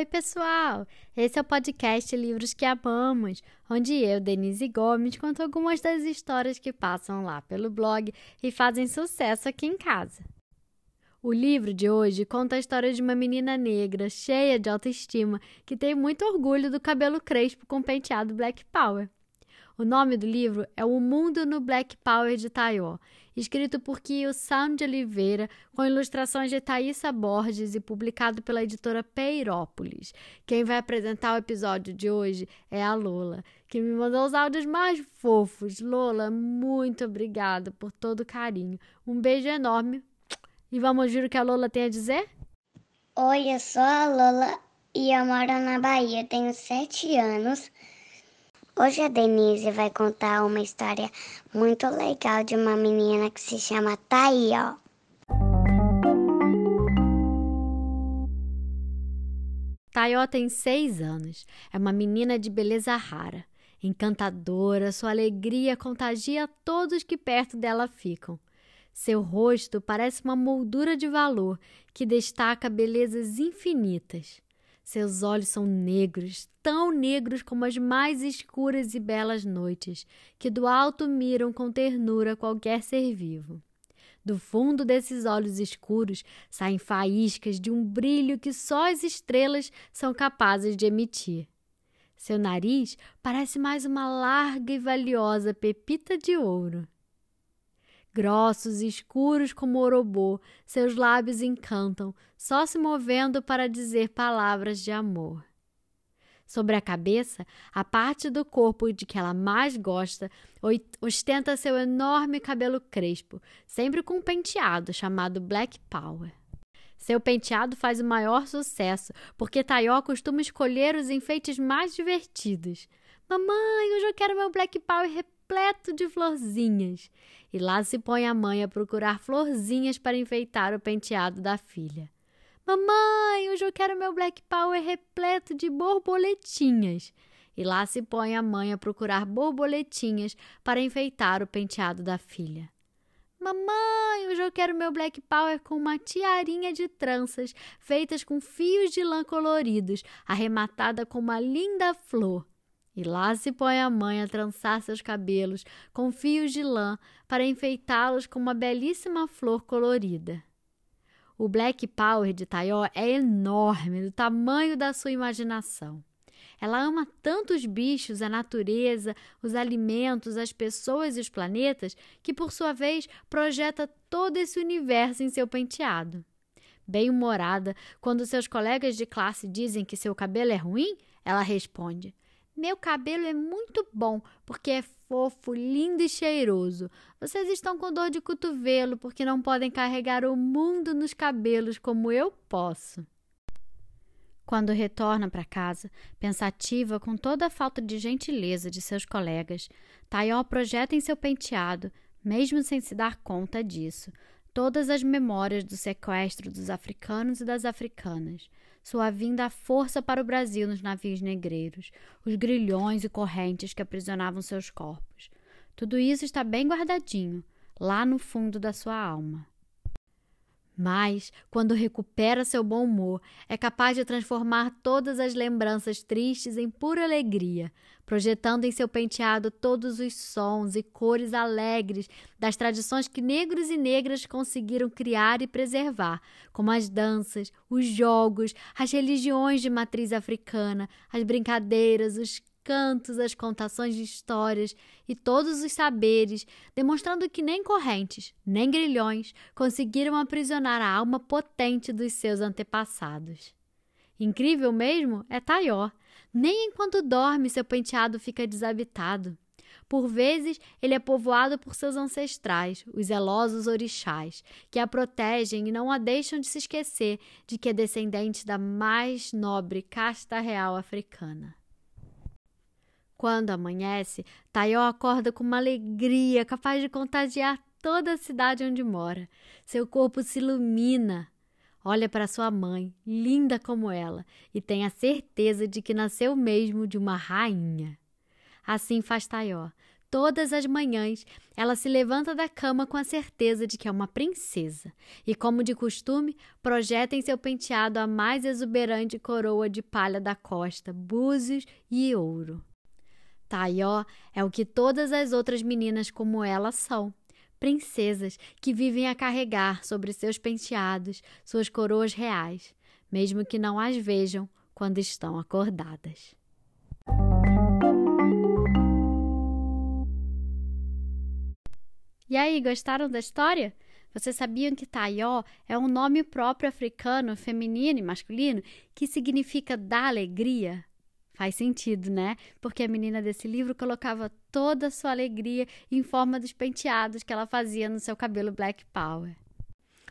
[0.00, 0.86] Oi, pessoal!
[1.14, 6.58] Esse é o podcast Livros que Amamos, onde eu, Denise Gomes, conto algumas das histórias
[6.58, 8.10] que passam lá pelo blog
[8.42, 10.24] e fazem sucesso aqui em casa.
[11.22, 15.76] O livro de hoje conta a história de uma menina negra, cheia de autoestima, que
[15.76, 19.06] tem muito orgulho do cabelo crespo com penteado Black Power.
[19.76, 22.96] O nome do livro é O Mundo no Black Power de Taió,
[23.36, 29.02] escrito por Kio Sam de Oliveira, com ilustrações de Thaisa Borges e publicado pela editora
[29.02, 30.12] Peirópolis.
[30.46, 34.66] Quem vai apresentar o episódio de hoje é a Lola, que me mandou os áudios
[34.66, 35.80] mais fofos.
[35.80, 38.78] Lola, muito obrigada por todo o carinho.
[39.06, 40.02] Um beijo enorme.
[40.72, 42.28] E vamos ouvir o que a Lola tem a dizer?
[43.16, 44.58] Oi, eu sou a Lola
[44.94, 46.24] e eu moro na Bahia.
[46.24, 47.70] Tenho sete anos.
[48.82, 51.10] Hoje a Denise vai contar uma história
[51.52, 54.76] muito legal de uma menina que se chama Taió.
[59.92, 61.46] Taió tem seis anos.
[61.70, 63.44] É uma menina de beleza rara.
[63.82, 68.40] Encantadora, sua alegria contagia todos que perto dela ficam.
[68.94, 71.60] Seu rosto parece uma moldura de valor
[71.92, 74.40] que destaca belezas infinitas.
[74.90, 80.04] Seus olhos são negros, tão negros como as mais escuras e belas noites,
[80.36, 83.62] que do alto miram com ternura qualquer ser vivo.
[84.24, 90.12] Do fundo desses olhos escuros saem faíscas de um brilho que só as estrelas são
[90.12, 91.46] capazes de emitir.
[92.16, 96.84] Seu nariz parece mais uma larga e valiosa pepita de ouro.
[98.12, 104.90] Grossos e escuros como orobô, seus lábios encantam, só se movendo para dizer palavras de
[104.90, 105.44] amor.
[106.44, 110.28] Sobre a cabeça, a parte do corpo de que ela mais gosta
[111.00, 116.32] ostenta seu enorme cabelo crespo, sempre com um penteado chamado Black Power.
[116.98, 122.88] Seu penteado faz o maior sucesso, porque Taió costuma escolher os enfeites mais divertidos.
[123.28, 125.08] Mamãe, hoje eu quero meu Black Power
[125.50, 127.10] repleto de florzinhas.
[127.52, 132.08] E lá se põe a mãe a procurar florzinhas para enfeitar o penteado da filha.
[132.64, 137.12] Mamãe, hoje eu quero meu Black Power repleto de borboletinhas.
[137.56, 142.70] E lá se põe a mãe a procurar borboletinhas para enfeitar o penteado da filha.
[143.40, 148.92] Mamãe, hoje eu quero meu Black Power com uma tiarinha de tranças feitas com fios
[148.92, 152.46] de lã coloridos, arrematada com uma linda flor.
[152.94, 157.44] E lá se põe a mãe a trançar seus cabelos com fios de lã para
[157.44, 160.42] enfeitá-los com uma belíssima flor colorida.
[161.38, 166.04] O Black Power de Taió é enorme, do tamanho da sua imaginação.
[166.60, 172.34] Ela ama tanto os bichos, a natureza, os alimentos, as pessoas e os planetas, que
[172.34, 176.22] por sua vez projeta todo esse universo em seu penteado.
[176.86, 182.14] Bem-humorada, quando seus colegas de classe dizem que seu cabelo é ruim, ela responde:
[182.56, 186.90] meu cabelo é muito bom porque é fofo, lindo e cheiroso.
[187.20, 192.12] Vocês estão com dor de cotovelo porque não podem carregar o mundo nos cabelos como
[192.12, 193.04] eu posso.
[194.46, 199.68] Quando retorna para casa, pensativa com toda a falta de gentileza de seus colegas,
[200.08, 201.90] Taió projeta em seu penteado,
[202.24, 204.12] mesmo sem se dar conta disso,
[204.52, 208.50] todas as memórias do sequestro dos africanos e das africanas,
[208.82, 211.90] sua vinda à força para o Brasil nos navios negreiros,
[212.24, 215.30] os grilhões e correntes que aprisionavam seus corpos.
[215.76, 217.44] Tudo isso está bem guardadinho,
[217.78, 219.46] lá no fundo da sua alma.
[220.82, 226.70] Mas, quando recupera seu bom humor, é capaz de transformar todas as lembranças tristes em
[226.70, 227.70] pura alegria,
[228.06, 232.08] projetando em seu penteado todos os sons e cores alegres
[232.38, 238.54] das tradições que negros e negras conseguiram criar e preservar, como as danças, os jogos,
[238.74, 244.74] as religiões de matriz africana, as brincadeiras, os cantos, as contações de histórias
[245.08, 251.92] e todos os saberes, demonstrando que nem correntes, nem grilhões conseguiram aprisionar a alma potente
[251.92, 253.54] dos seus antepassados.
[254.18, 255.90] Incrível mesmo é Taió.
[256.32, 259.36] Nem enquanto dorme seu penteado fica desabitado.
[259.88, 265.72] Por vezes, ele é povoado por seus ancestrais, os zelosos orixás, que a protegem e
[265.72, 270.76] não a deixam de se esquecer de que é descendente da mais nobre casta real
[270.76, 271.59] africana.
[273.20, 279.28] Quando amanhece, Taió acorda com uma alegria capaz de contagiar toda a cidade onde mora.
[279.66, 281.28] Seu corpo se ilumina.
[281.84, 284.24] Olha para sua mãe, linda como ela,
[284.54, 287.98] e tem a certeza de que nasceu mesmo de uma rainha.
[288.66, 289.68] Assim faz Taió.
[290.10, 294.08] Todas as manhãs, ela se levanta da cama com a certeza de que é uma
[294.08, 294.90] princesa
[295.26, 300.34] e, como de costume, projeta em seu penteado a mais exuberante coroa de palha da
[300.34, 302.64] costa, búzios e ouro.
[303.50, 307.12] Taió é o que todas as outras meninas como ela são.
[307.58, 312.72] Princesas que vivem a carregar sobre seus penteados suas coroas reais,
[313.10, 316.32] mesmo que não as vejam quando estão acordadas.
[322.28, 323.74] E aí, gostaram da história?
[324.14, 328.62] Vocês sabiam que Taió é um nome próprio africano, feminino e masculino,
[328.94, 330.84] que significa dar alegria?
[331.40, 332.36] Faz sentido, né?
[332.60, 337.32] Porque a menina desse livro colocava toda a sua alegria em forma dos penteados que
[337.32, 339.34] ela fazia no seu cabelo Black Power.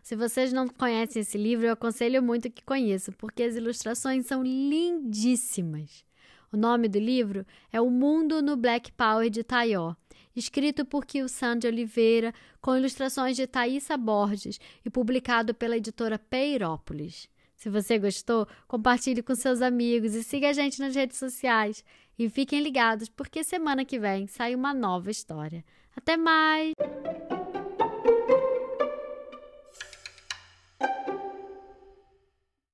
[0.01, 4.41] Se vocês não conhecem esse livro, eu aconselho muito que conheçam, porque as ilustrações são
[4.41, 6.03] lindíssimas.
[6.51, 9.93] O nome do livro é O Mundo no Black Power de Taió
[10.35, 17.29] escrito por Kilsan de Oliveira, com ilustrações de Thaisa Borges e publicado pela editora Peirópolis.
[17.59, 21.83] Se você gostou, compartilhe com seus amigos e siga a gente nas redes sociais.
[22.17, 25.63] E fiquem ligados, porque semana que vem sai uma nova história.
[25.93, 26.73] Até mais!